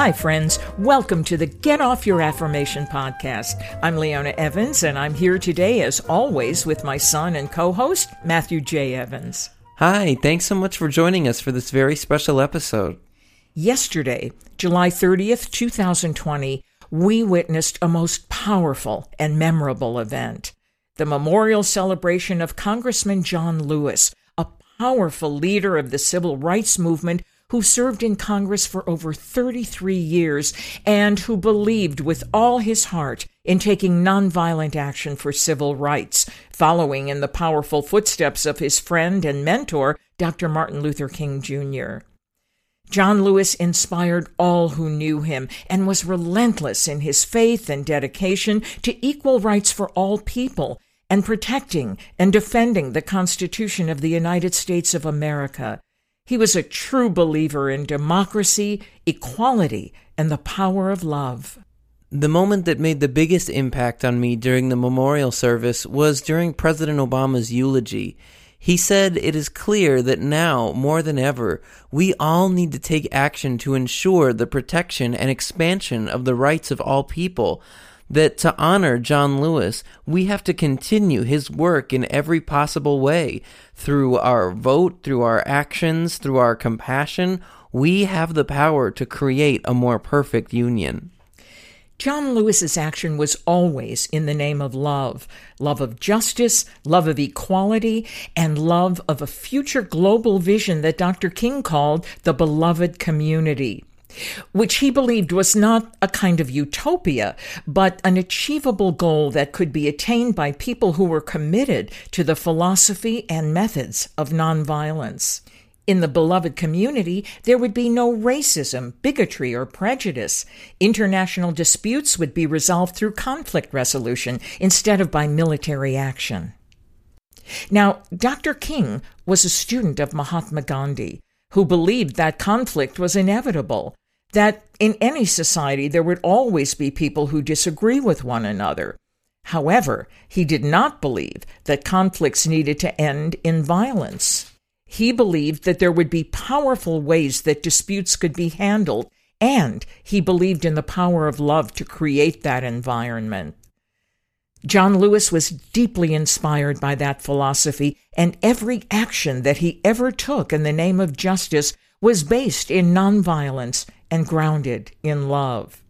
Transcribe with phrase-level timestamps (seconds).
[0.00, 0.58] Hi, friends.
[0.78, 3.62] Welcome to the Get Off Your Affirmation podcast.
[3.82, 8.08] I'm Leona Evans, and I'm here today, as always, with my son and co host,
[8.24, 8.94] Matthew J.
[8.94, 9.50] Evans.
[9.76, 12.98] Hi, thanks so much for joining us for this very special episode.
[13.52, 20.54] Yesterday, July 30th, 2020, we witnessed a most powerful and memorable event
[20.96, 24.46] the memorial celebration of Congressman John Lewis, a
[24.78, 27.20] powerful leader of the civil rights movement
[27.50, 30.52] who served in Congress for over 33 years
[30.86, 37.08] and who believed with all his heart in taking nonviolent action for civil rights, following
[37.08, 40.48] in the powerful footsteps of his friend and mentor, Dr.
[40.48, 41.98] Martin Luther King Jr.
[42.88, 48.62] John Lewis inspired all who knew him and was relentless in his faith and dedication
[48.82, 54.54] to equal rights for all people and protecting and defending the Constitution of the United
[54.54, 55.80] States of America.
[56.30, 61.58] He was a true believer in democracy, equality, and the power of love.
[62.12, 66.54] The moment that made the biggest impact on me during the memorial service was during
[66.54, 68.16] President Obama's eulogy.
[68.56, 71.60] He said it is clear that now, more than ever,
[71.90, 76.70] we all need to take action to ensure the protection and expansion of the rights
[76.70, 77.60] of all people
[78.10, 83.40] that to honor John Lewis, we have to continue his work in every possible way.
[83.74, 87.40] Through our vote, through our actions, through our compassion,
[87.72, 91.10] we have the power to create a more perfect union.
[91.98, 97.18] John Lewis's action was always in the name of love love of justice, love of
[97.18, 101.28] equality, and love of a future global vision that Dr.
[101.28, 103.84] King called the beloved community
[104.52, 107.36] which he believed was not a kind of utopia,
[107.66, 112.36] but an achievable goal that could be attained by people who were committed to the
[112.36, 115.40] philosophy and methods of nonviolence.
[115.86, 120.46] In the beloved community, there would be no racism, bigotry, or prejudice.
[120.78, 126.52] International disputes would be resolved through conflict resolution instead of by military action.
[127.70, 128.54] Now, Dr.
[128.54, 131.20] King was a student of Mahatma Gandhi,
[131.52, 133.94] who believed that conflict was inevitable
[134.32, 138.96] that in any society there would always be people who disagree with one another.
[139.44, 144.52] However, he did not believe that conflicts needed to end in violence.
[144.86, 150.20] He believed that there would be powerful ways that disputes could be handled, and he
[150.20, 153.56] believed in the power of love to create that environment.
[154.66, 160.52] John Lewis was deeply inspired by that philosophy, and every action that he ever took
[160.52, 165.82] in the name of justice was based in nonviolence and grounded in love.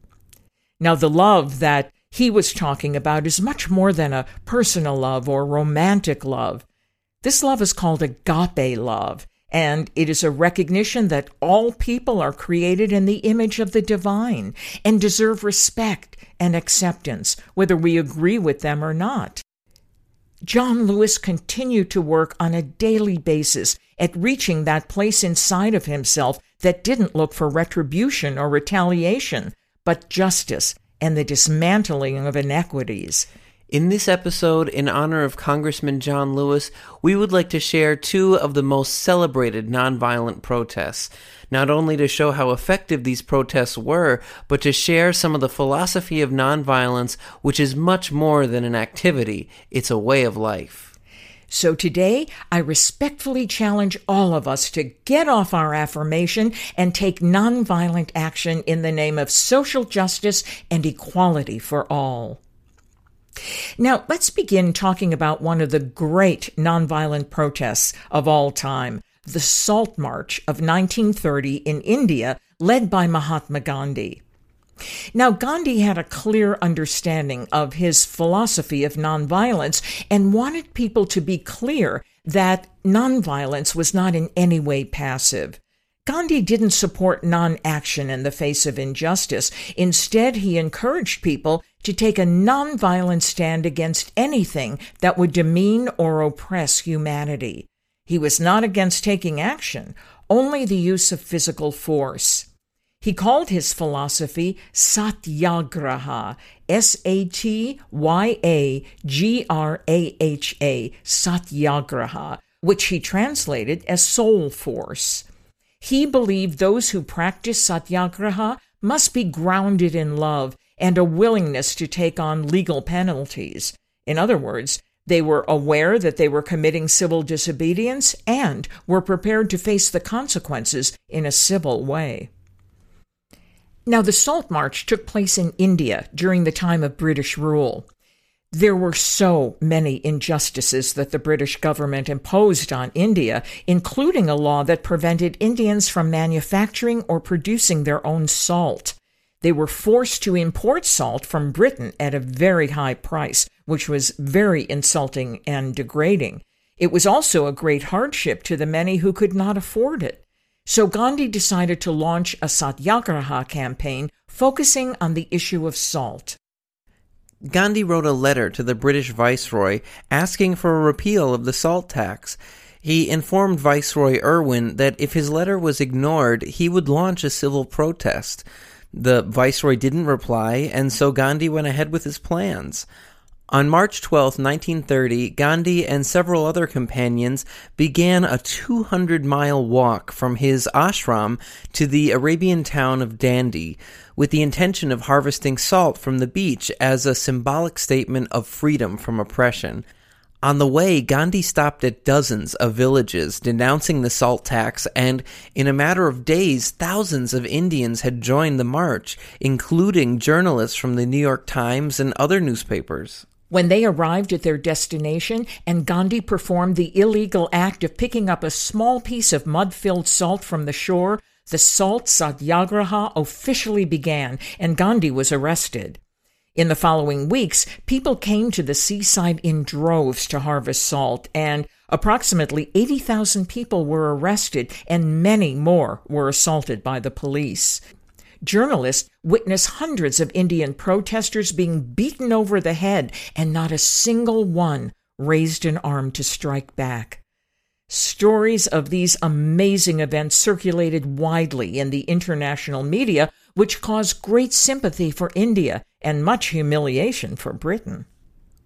[0.78, 5.28] Now, the love that he was talking about is much more than a personal love
[5.28, 6.66] or romantic love.
[7.22, 12.32] This love is called agape love, and it is a recognition that all people are
[12.32, 18.38] created in the image of the divine and deserve respect and acceptance, whether we agree
[18.38, 19.42] with them or not.
[20.44, 25.84] John Lewis continued to work on a daily basis at reaching that place inside of
[25.84, 29.52] himself that didn't look for retribution or retaliation,
[29.84, 33.26] but justice and the dismantling of inequities.
[33.70, 36.72] In this episode, in honor of Congressman John Lewis,
[37.02, 41.08] we would like to share two of the most celebrated nonviolent protests,
[41.52, 45.48] not only to show how effective these protests were, but to share some of the
[45.48, 50.98] philosophy of nonviolence, which is much more than an activity, it's a way of life.
[51.48, 57.20] So today, I respectfully challenge all of us to get off our affirmation and take
[57.20, 60.42] nonviolent action in the name of social justice
[60.72, 62.40] and equality for all.
[63.78, 69.40] Now, let's begin talking about one of the great nonviolent protests of all time, the
[69.40, 74.22] Salt March of 1930 in India, led by Mahatma Gandhi.
[75.12, 81.20] Now, Gandhi had a clear understanding of his philosophy of nonviolence and wanted people to
[81.20, 85.60] be clear that nonviolence was not in any way passive.
[86.06, 89.50] Gandhi didn't support non action in the face of injustice.
[89.76, 96.22] Instead, he encouraged people to take a non-violent stand against anything that would demean or
[96.22, 97.66] oppress humanity.
[98.06, 99.94] He was not against taking action,
[100.28, 102.46] only the use of physical force.
[103.00, 106.36] He called his philosophy Satyagraha,
[106.68, 114.04] S A T Y A G R A H A, Satyagraha, which he translated as
[114.04, 115.24] soul force.
[115.80, 121.86] He believed those who practice Satyagraha must be grounded in love and a willingness to
[121.86, 123.72] take on legal penalties.
[124.06, 129.50] In other words, they were aware that they were committing civil disobedience and were prepared
[129.50, 132.30] to face the consequences in a civil way.
[133.86, 137.88] Now, the Salt March took place in India during the time of British rule.
[138.52, 144.64] There were so many injustices that the British government imposed on India, including a law
[144.64, 148.94] that prevented Indians from manufacturing or producing their own salt.
[149.42, 154.12] They were forced to import salt from Britain at a very high price, which was
[154.18, 156.42] very insulting and degrading.
[156.76, 160.26] It was also a great hardship to the many who could not afford it.
[160.66, 166.36] So Gandhi decided to launch a satyagraha campaign focusing on the issue of salt.
[167.48, 171.88] Gandhi wrote a letter to the British Viceroy asking for a repeal of the salt
[171.88, 172.36] tax.
[172.82, 177.64] He informed Viceroy Irwin that if his letter was ignored, he would launch a civil
[177.64, 178.44] protest.
[178.92, 182.86] The Viceroy didn't reply, and so Gandhi went ahead with his plans.
[183.52, 187.44] On March 12, 1930, Gandhi and several other companions
[187.76, 191.36] began a 200 mile walk from his ashram
[191.72, 193.76] to the Arabian town of Dandi
[194.14, 198.96] with the intention of harvesting salt from the beach as a symbolic statement of freedom
[198.96, 199.84] from oppression.
[200.44, 205.24] On the way, Gandhi stopped at dozens of villages denouncing the salt tax, and
[205.56, 210.94] in a matter of days, thousands of Indians had joined the march, including journalists from
[210.94, 213.26] the New York Times and other newspapers.
[213.50, 218.44] When they arrived at their destination and Gandhi performed the illegal act of picking up
[218.44, 221.20] a small piece of mud filled salt from the shore,
[221.50, 225.98] the salt satyagraha officially began and Gandhi was arrested.
[226.54, 231.66] In the following weeks, people came to the seaside in droves to harvest salt, and
[231.88, 237.80] approximately 80,000 people were arrested, and many more were assaulted by the police.
[238.42, 244.44] Journalists witnessed hundreds of Indian protesters being beaten over the head, and not a single
[244.44, 247.22] one raised an arm to strike back.
[247.88, 255.10] Stories of these amazing events circulated widely in the international media, which caused great sympathy
[255.10, 258.06] for India and much humiliation for Britain.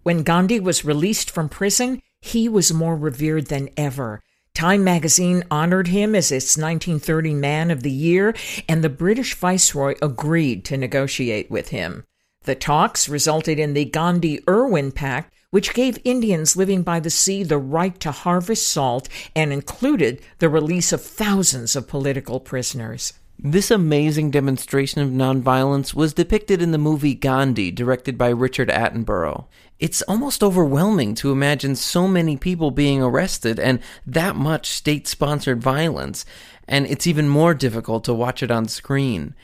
[0.02, 4.22] When Gandhi was released from prison, he was more revered than ever.
[4.54, 8.36] Time magazine honored him as its 1930 Man of the Year,
[8.68, 12.04] and the British Viceroy agreed to negotiate with him.
[12.44, 17.42] The talks resulted in the Gandhi Irwin Pact, which gave Indians living by the sea
[17.42, 23.12] the right to harvest salt and included the release of thousands of political prisoners.
[23.38, 29.46] This amazing demonstration of nonviolence was depicted in the movie Gandhi, directed by Richard Attenborough.
[29.80, 35.62] It's almost overwhelming to imagine so many people being arrested and that much state sponsored
[35.62, 36.24] violence,
[36.68, 39.34] and it's even more difficult to watch it on screen.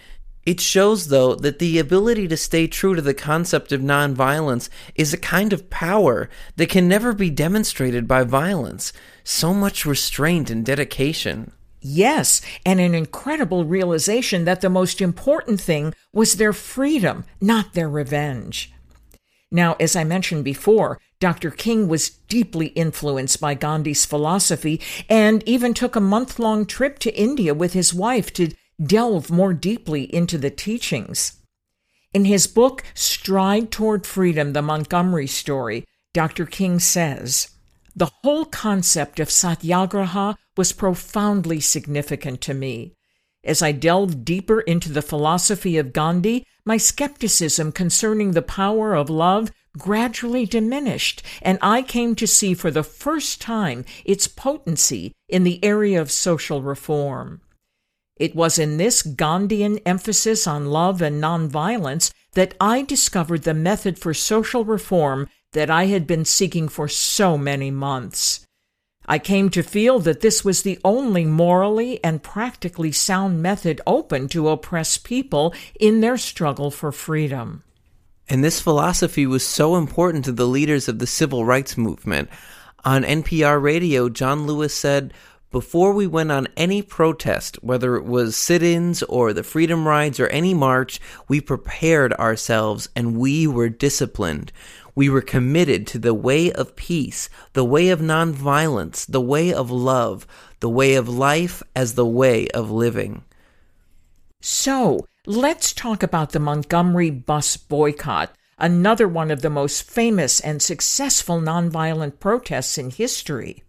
[0.47, 5.13] It shows, though, that the ability to stay true to the concept of nonviolence is
[5.13, 8.93] a kind of power that can never be demonstrated by violence.
[9.23, 11.53] So much restraint and dedication.
[11.83, 17.89] Yes, and an incredible realization that the most important thing was their freedom, not their
[17.89, 18.73] revenge.
[19.51, 21.51] Now, as I mentioned before, Dr.
[21.51, 27.15] King was deeply influenced by Gandhi's philosophy and even took a month long trip to
[27.15, 28.53] India with his wife to
[28.83, 31.41] delve more deeply into the teachings.
[32.15, 35.85] In his book, Stride Toward Freedom The Montgomery Story,
[36.15, 36.47] Dr.
[36.47, 37.51] King says,
[37.95, 42.95] The whole concept of satyagraha was profoundly significant to me.
[43.43, 49.09] As I delved deeper into the philosophy of Gandhi, my skepticism concerning the power of
[49.09, 55.45] love gradually diminished, and I came to see for the first time its potency in
[55.45, 57.41] the area of social reform.
[58.17, 63.99] It was in this Gandhian emphasis on love and nonviolence that I discovered the method
[63.99, 68.47] for social reform that I had been seeking for so many months.
[69.11, 74.29] I came to feel that this was the only morally and practically sound method open
[74.29, 77.65] to oppress people in their struggle for freedom.
[78.29, 82.31] And this philosophy was so important to the leaders of the civil rights movement.
[82.85, 85.13] On NPR radio, John Lewis said,
[85.51, 90.21] before we went on any protest, whether it was sit ins or the freedom rides
[90.21, 94.53] or any march, we prepared ourselves and we were disciplined.
[94.95, 99.71] We were committed to the way of peace, the way of nonviolence, the way of
[99.71, 100.27] love,
[100.61, 103.25] the way of life as the way of living.
[104.41, 110.63] So, let's talk about the Montgomery bus boycott, another one of the most famous and
[110.63, 113.63] successful nonviolent protests in history.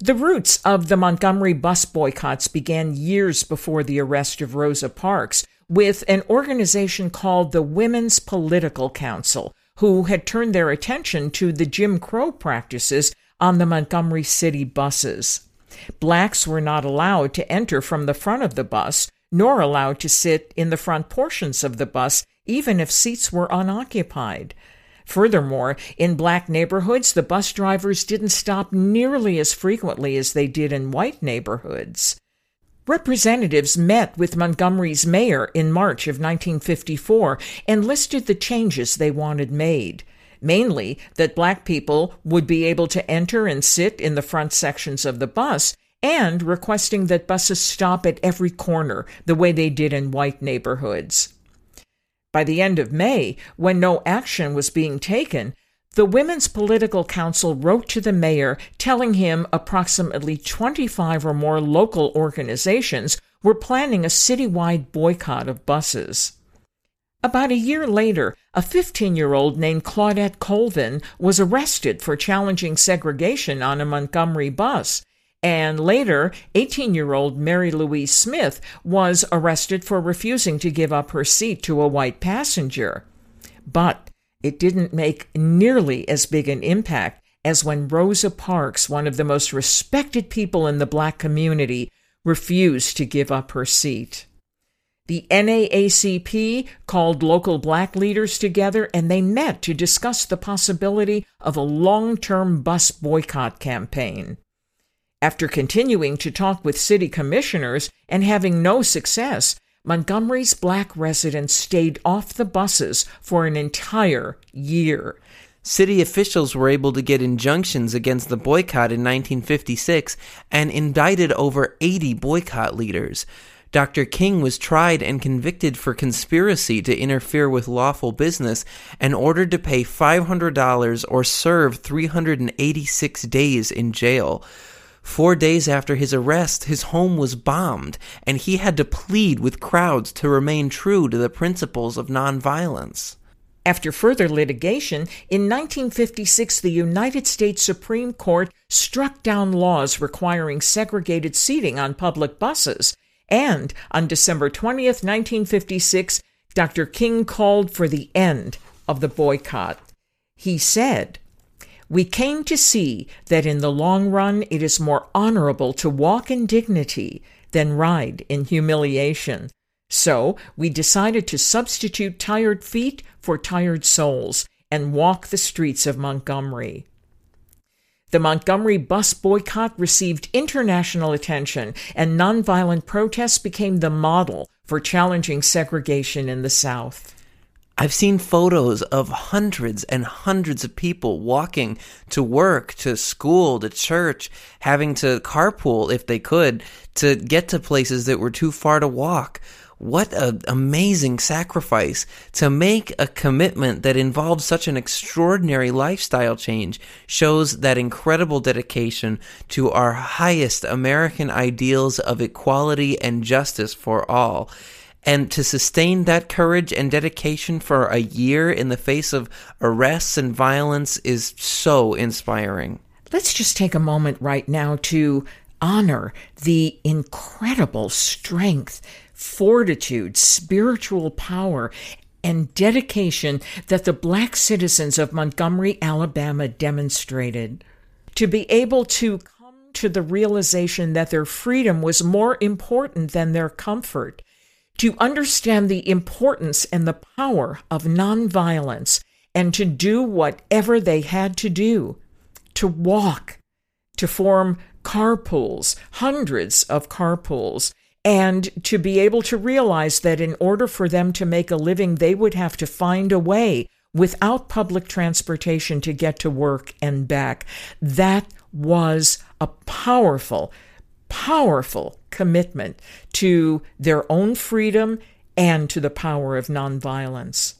[0.00, 5.46] The roots of the Montgomery bus boycotts began years before the arrest of Rosa Parks
[5.68, 11.66] with an organization called the Women's Political Council, who had turned their attention to the
[11.66, 15.48] Jim Crow practices on the Montgomery City buses.
[15.98, 20.08] Blacks were not allowed to enter from the front of the bus, nor allowed to
[20.08, 24.54] sit in the front portions of the bus, even if seats were unoccupied.
[25.04, 30.72] Furthermore, in black neighborhoods, the bus drivers didn't stop nearly as frequently as they did
[30.72, 32.16] in white neighborhoods.
[32.86, 39.50] Representatives met with Montgomery's mayor in March of 1954 and listed the changes they wanted
[39.50, 40.04] made.
[40.42, 45.06] Mainly that black people would be able to enter and sit in the front sections
[45.06, 49.94] of the bus, and requesting that buses stop at every corner, the way they did
[49.94, 51.32] in white neighborhoods.
[52.30, 55.54] By the end of May, when no action was being taken,
[55.94, 62.12] the Women's Political Council wrote to the mayor telling him approximately 25 or more local
[62.14, 66.32] organizations were planning a citywide boycott of buses.
[67.22, 72.76] About a year later, a 15 year old named Claudette Colvin was arrested for challenging
[72.76, 75.02] segregation on a Montgomery bus.
[75.42, 81.12] And later, 18 year old Mary Louise Smith was arrested for refusing to give up
[81.12, 83.04] her seat to a white passenger.
[83.66, 84.10] But
[84.44, 89.24] it didn't make nearly as big an impact as when Rosa Parks, one of the
[89.24, 91.90] most respected people in the black community,
[92.24, 94.26] refused to give up her seat.
[95.06, 101.56] The NAACP called local black leaders together and they met to discuss the possibility of
[101.56, 104.36] a long term bus boycott campaign.
[105.22, 111.98] After continuing to talk with city commissioners and having no success, Montgomery's black residents stayed
[112.06, 115.20] off the buses for an entire year.
[115.62, 120.16] City officials were able to get injunctions against the boycott in 1956
[120.50, 123.26] and indicted over 80 boycott leaders.
[123.72, 124.06] Dr.
[124.06, 128.64] King was tried and convicted for conspiracy to interfere with lawful business
[128.98, 134.42] and ordered to pay $500 or serve 386 days in jail.
[135.04, 139.60] Four days after his arrest, his home was bombed, and he had to plead with
[139.60, 143.14] crowds to remain true to the principles of nonviolence.
[143.64, 151.36] After further litigation, in 1956, the United States Supreme Court struck down laws requiring segregated
[151.36, 152.96] seating on public buses.
[153.28, 156.22] And on December 20th, 1956,
[156.54, 156.86] Dr.
[156.86, 158.58] King called for the end
[158.88, 159.78] of the boycott.
[160.36, 161.18] He said,
[161.88, 166.30] we came to see that in the long run it is more honorable to walk
[166.30, 167.22] in dignity
[167.52, 169.50] than ride in humiliation.
[169.90, 175.96] So we decided to substitute tired feet for tired souls and walk the streets of
[175.96, 176.86] Montgomery.
[178.10, 185.42] The Montgomery bus boycott received international attention, and nonviolent protests became the model for challenging
[185.42, 187.14] segregation in the South.
[187.76, 191.76] I've seen photos of hundreds and hundreds of people walking
[192.10, 196.62] to work, to school, to church, having to carpool if they could
[196.94, 199.40] to get to places that were too far to walk.
[199.78, 206.80] What an amazing sacrifice to make a commitment that involves such an extraordinary lifestyle change
[207.08, 214.48] shows that incredible dedication to our highest American ideals of equality and justice for all.
[215.06, 219.28] And to sustain that courage and dedication for a year in the face of
[219.60, 222.80] arrests and violence is so inspiring.
[223.12, 225.24] Let's just take a moment right now to
[225.60, 228.80] honor the incredible strength,
[229.12, 231.70] fortitude, spiritual power,
[232.22, 237.62] and dedication that the black citizens of Montgomery, Alabama demonstrated.
[238.14, 243.32] To be able to come to the realization that their freedom was more important than
[243.32, 244.22] their comfort
[244.78, 249.02] to understand the importance and the power of nonviolence
[249.34, 251.98] and to do whatever they had to do
[252.54, 253.38] to walk,
[253.96, 257.72] to form carpools, hundreds of carpools,
[258.04, 261.96] and to be able to realize that in order for them to make a living,
[261.96, 267.08] they would have to find a way without public transportation to get to work and
[267.08, 267.46] back.
[267.80, 270.52] That was a powerful
[271.14, 274.98] powerful commitment to their own freedom
[275.36, 277.54] and to the power of nonviolence.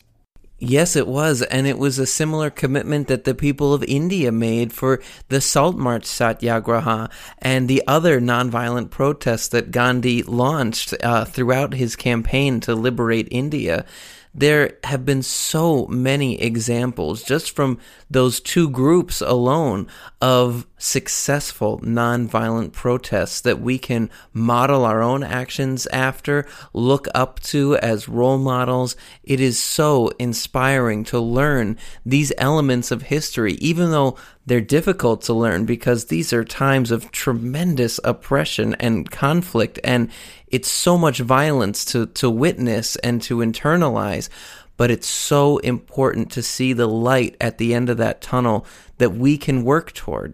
[0.59, 1.41] Yes, it was.
[1.43, 5.77] And it was a similar commitment that the people of India made for the Salt
[5.77, 12.75] March Satyagraha and the other nonviolent protests that Gandhi launched uh, throughout his campaign to
[12.75, 13.87] liberate India.
[14.37, 17.79] There have been so many examples just from
[18.11, 19.87] those two groups alone
[20.21, 27.77] of successful nonviolent protests that we can model our own actions after, look up to
[27.77, 28.97] as role models.
[29.23, 35.33] It is so inspiring to learn these elements of history, even though they're difficult to
[35.33, 40.11] learn because these are times of tremendous oppression and conflict and
[40.55, 44.29] it's so much violence to, to witness and to internalize,
[44.77, 48.65] but it's so important to see the light at the end of that tunnel
[48.99, 50.33] that we can work toward.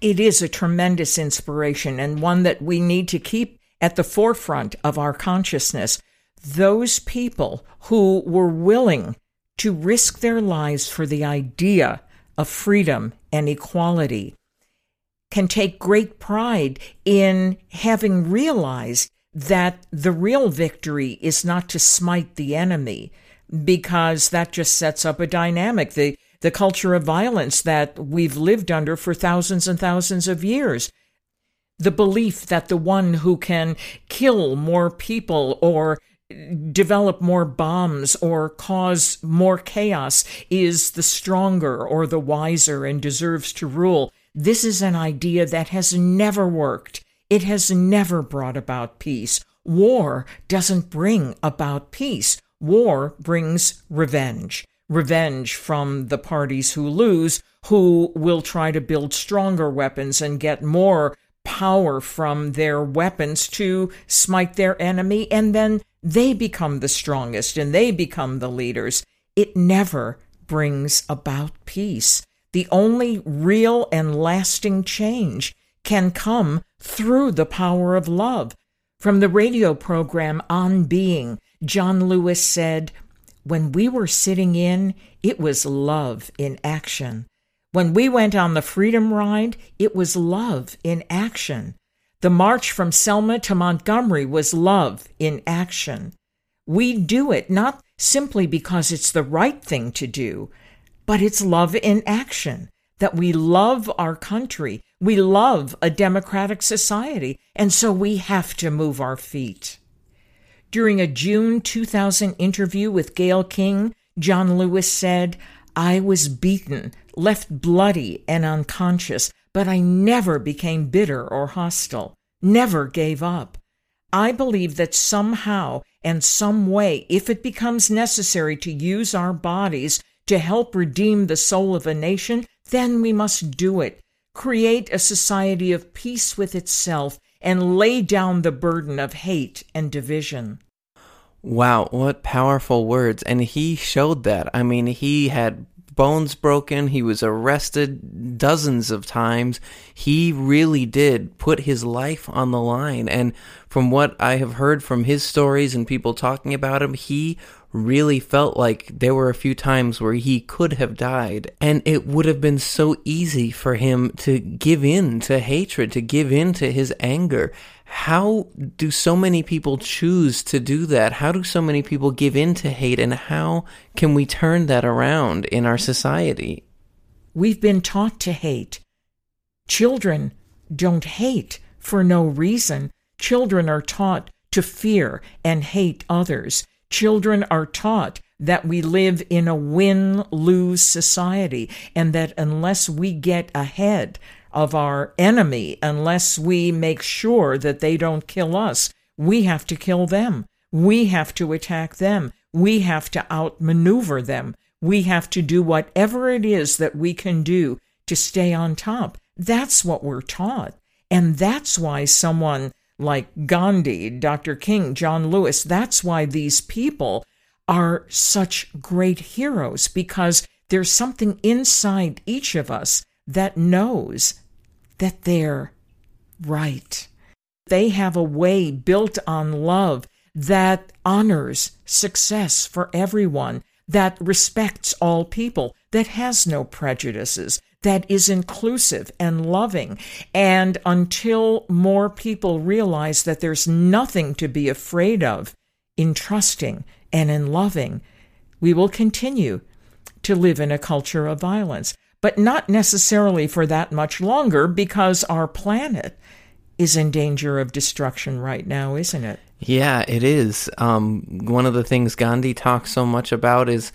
[0.00, 4.76] It is a tremendous inspiration and one that we need to keep at the forefront
[4.84, 6.00] of our consciousness.
[6.40, 9.16] Those people who were willing
[9.58, 12.02] to risk their lives for the idea
[12.38, 14.36] of freedom and equality
[15.32, 22.36] can take great pride in having realized that the real victory is not to smite
[22.36, 23.10] the enemy,
[23.64, 28.70] because that just sets up a dynamic, the, the culture of violence that we've lived
[28.70, 30.92] under for thousands and thousands of years.
[31.78, 33.74] The belief that the one who can
[34.10, 35.98] kill more people or
[36.72, 43.50] develop more bombs or cause more chaos is the stronger or the wiser and deserves
[43.54, 47.04] to rule this is an idea that has never worked.
[47.28, 49.44] It has never brought about peace.
[49.64, 52.40] War doesn't bring about peace.
[52.60, 54.66] War brings revenge.
[54.88, 60.62] Revenge from the parties who lose, who will try to build stronger weapons and get
[60.62, 67.56] more power from their weapons to smite their enemy, and then they become the strongest
[67.56, 69.04] and they become the leaders.
[69.36, 72.22] It never brings about peace.
[72.52, 75.54] The only real and lasting change
[75.84, 78.54] can come through the power of love.
[79.00, 82.92] From the radio program On Being, John Lewis said,
[83.42, 87.26] When we were sitting in, it was love in action.
[87.72, 91.74] When we went on the Freedom Ride, it was love in action.
[92.20, 96.12] The march from Selma to Montgomery was love in action.
[96.66, 100.50] We do it not simply because it's the right thing to do,
[101.06, 102.68] but it's love in action
[103.02, 104.80] that we love our country.
[105.00, 107.36] We love a democratic society.
[107.56, 109.78] And so we have to move our feet.
[110.70, 115.36] During a June 2000 interview with Gayle King, John Lewis said,
[115.74, 122.86] I was beaten, left bloody and unconscious, but I never became bitter or hostile, never
[122.86, 123.58] gave up.
[124.12, 130.00] I believe that somehow and some way, if it becomes necessary to use our bodies
[130.26, 134.00] to help redeem the soul of a nation, then we must do it.
[134.34, 139.90] Create a society of peace with itself and lay down the burden of hate and
[139.90, 140.60] division.
[141.42, 143.22] Wow, what powerful words.
[143.24, 144.48] And he showed that.
[144.54, 146.88] I mean, he had bones broken.
[146.88, 149.60] He was arrested dozens of times.
[149.92, 153.08] He really did put his life on the line.
[153.08, 153.32] And
[153.68, 157.38] from what I have heard from his stories and people talking about him, he
[157.72, 161.50] really felt like there were a few times where he could have died.
[161.60, 166.02] And it would have been so easy for him to give in to hatred, to
[166.02, 167.52] give in to his anger.
[167.84, 171.14] How do so many people choose to do that?
[171.14, 172.98] How do so many people give in to hate?
[172.98, 173.64] And how
[173.96, 176.64] can we turn that around in our society?
[177.34, 178.80] We've been taught to hate.
[179.68, 180.32] Children
[180.74, 182.90] don't hate for no reason.
[183.18, 186.64] Children are taught to fear and hate others.
[186.92, 193.14] Children are taught that we live in a win lose society and that unless we
[193.14, 194.18] get ahead
[194.52, 199.74] of our enemy, unless we make sure that they don't kill us, we have to
[199.74, 200.44] kill them.
[200.70, 202.30] We have to attack them.
[202.52, 204.54] We have to outmaneuver them.
[204.82, 209.16] We have to do whatever it is that we can do to stay on top.
[209.34, 210.74] That's what we're taught.
[211.10, 212.72] And that's why someone
[213.02, 214.54] like Gandhi, Dr.
[214.54, 215.62] King, John Lewis.
[215.62, 217.24] That's why these people
[217.68, 224.34] are such great heroes because there's something inside each of us that knows
[224.98, 225.72] that they're
[226.40, 227.08] right.
[227.66, 235.24] They have a way built on love that honors success for everyone, that respects all
[235.24, 239.98] people, that has no prejudices, that is inclusive and loving.
[240.34, 245.54] And until more people realize that there's nothing to be afraid of
[245.96, 248.00] in trusting and in loving,
[248.60, 249.60] we will continue
[250.22, 255.24] to live in a culture of violence, but not necessarily for that much longer because
[255.24, 256.18] our planet
[256.78, 259.40] is in danger of destruction right now, isn't it?
[259.58, 260.70] Yeah, it is.
[260.78, 263.92] Um, one of the things Gandhi talks so much about is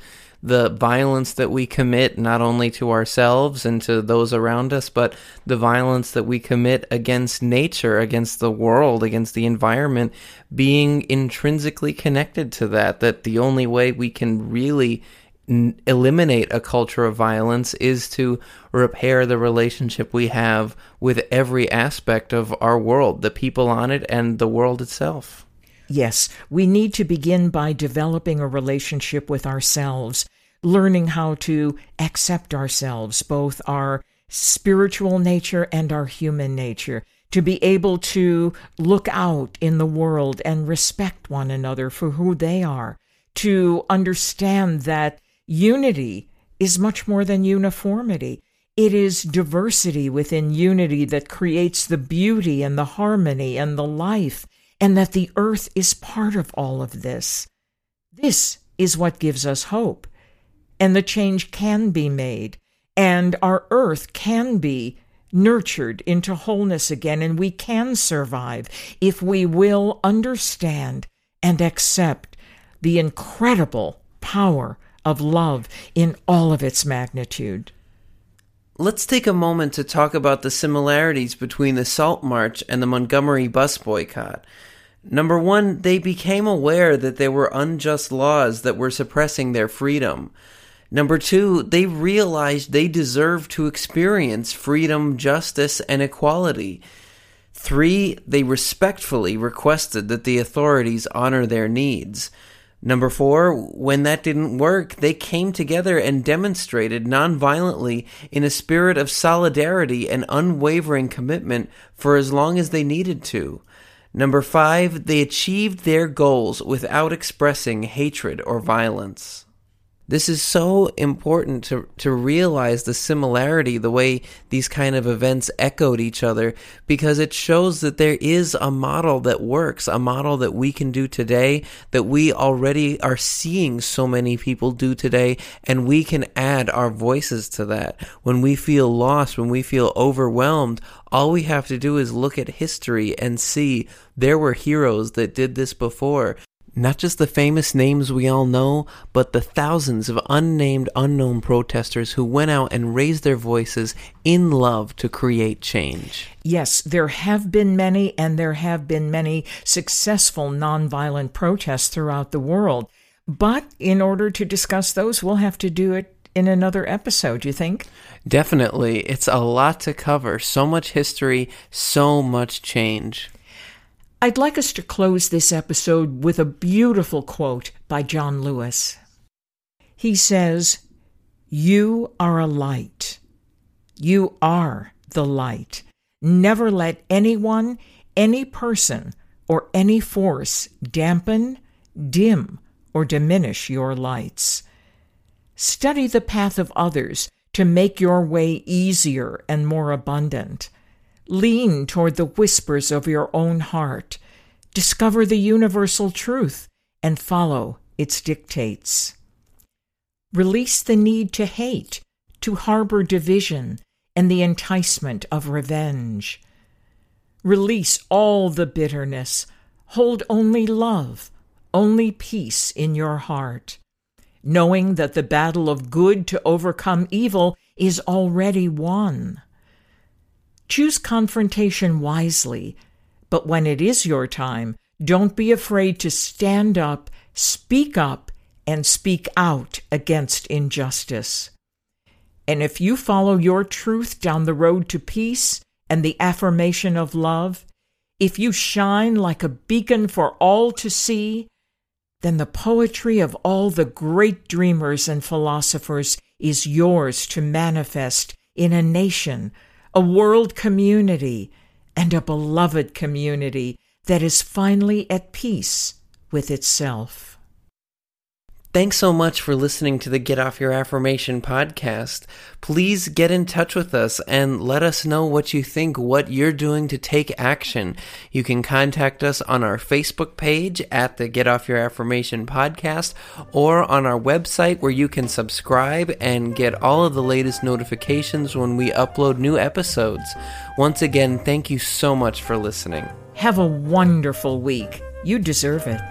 [0.48, 5.16] the violence that we commit not only to ourselves and to those around us, but
[5.46, 10.14] the violence that we commit against nature, against the world, against the environment,
[10.54, 13.00] being intrinsically connected to that.
[13.00, 15.04] That the only way we can really
[15.48, 18.40] eliminate a culture of violence is to
[18.72, 24.06] repair the relationship we have with every aspect of our world, the people on it,
[24.10, 25.46] and the world itself.
[25.88, 30.28] Yes, we need to begin by developing a relationship with ourselves,
[30.64, 37.64] learning how to accept ourselves, both our spiritual nature and our human nature, to be
[37.64, 42.98] able to look out in the world and respect one another for who they are,
[43.36, 48.42] to understand that unity is much more than uniformity.
[48.76, 54.46] It is diversity within unity that creates the beauty and the harmony and the life,
[54.80, 57.48] and that the earth is part of all of this.
[58.12, 60.08] This is what gives us hope.
[60.80, 62.58] And the change can be made,
[62.96, 64.98] and our earth can be
[65.32, 68.70] nurtured into wholeness again, and we can survive
[69.02, 71.08] if we will understand
[71.42, 72.38] and accept
[72.82, 77.72] the incredible power of love in all of its magnitude.
[78.78, 82.88] Let's take a moment to talk about the similarities between the Salt March and the
[82.88, 84.46] Montgomery bus boycott.
[85.04, 90.32] Number one, they became aware that there were unjust laws that were suppressing their freedom.
[90.90, 96.82] Number two, they realized they deserved to experience freedom, justice, and equality.
[97.54, 102.32] Three, they respectfully requested that the authorities honor their needs.
[102.82, 108.98] Number four, when that didn't work, they came together and demonstrated nonviolently in a spirit
[108.98, 113.62] of solidarity and unwavering commitment for as long as they needed to.
[114.14, 119.47] Number five, they achieved their goals without expressing hatred or violence.
[120.10, 125.52] This is so important to, to realize the similarity, the way these kind of events
[125.60, 130.38] echoed each other, because it shows that there is a model that works, a model
[130.38, 135.36] that we can do today, that we already are seeing so many people do today,
[135.66, 138.02] and we can add our voices to that.
[138.24, 140.80] When we feel lost, when we feel overwhelmed,
[141.12, 145.36] all we have to do is look at history and see there were heroes that
[145.36, 146.38] did this before.
[146.78, 152.12] Not just the famous names we all know, but the thousands of unnamed, unknown protesters
[152.12, 156.30] who went out and raised their voices in love to create change.
[156.44, 162.40] Yes, there have been many, and there have been many successful nonviolent protests throughout the
[162.40, 162.88] world.
[163.28, 167.54] But in order to discuss those, we'll have to do it in another episode, you
[167.54, 167.88] think?
[168.28, 169.00] Definitely.
[169.00, 170.38] It's a lot to cover.
[170.38, 173.32] So much history, so much change.
[174.20, 178.98] I'd like us to close this episode with a beautiful quote by John Lewis.
[179.96, 180.80] He says,
[181.50, 183.20] You are a light.
[183.96, 185.84] You are the light.
[186.20, 187.78] Never let anyone,
[188.16, 189.14] any person,
[189.48, 191.60] or any force dampen,
[192.10, 192.58] dim,
[192.96, 194.64] or diminish your lights.
[195.56, 200.72] Study the path of others to make your way easier and more abundant.
[201.30, 204.18] Lean toward the whispers of your own heart.
[204.74, 206.68] Discover the universal truth
[207.04, 209.16] and follow its dictates.
[210.34, 212.02] Release the need to hate,
[212.42, 213.80] to harbor division,
[214.16, 216.42] and the enticement of revenge.
[217.44, 219.48] Release all the bitterness.
[219.92, 221.32] Hold only love,
[221.74, 223.78] only peace in your heart,
[224.44, 229.42] knowing that the battle of good to overcome evil is already won.
[230.68, 232.76] Choose confrontation wisely,
[233.30, 238.32] but when it is your time, don't be afraid to stand up, speak up,
[238.66, 241.52] and speak out against injustice.
[242.48, 247.16] And if you follow your truth down the road to peace and the affirmation of
[247.16, 247.66] love,
[248.20, 251.48] if you shine like a beacon for all to see,
[252.22, 258.74] then the poetry of all the great dreamers and philosophers is yours to manifest in
[258.74, 259.52] a nation
[259.94, 261.52] a world community,
[261.96, 265.96] and a beloved community that is finally at peace
[266.32, 267.37] with itself.
[268.74, 272.26] Thanks so much for listening to the Get Off Your Affirmation podcast.
[272.62, 276.52] Please get in touch with us and let us know what you think, what you're
[276.52, 277.96] doing to take action.
[278.32, 283.14] You can contact us on our Facebook page at the Get Off Your Affirmation podcast
[283.52, 288.56] or on our website where you can subscribe and get all of the latest notifications
[288.56, 290.36] when we upload new episodes.
[290.78, 293.08] Once again, thank you so much for listening.
[293.34, 295.02] Have a wonderful week.
[295.24, 296.02] You deserve it.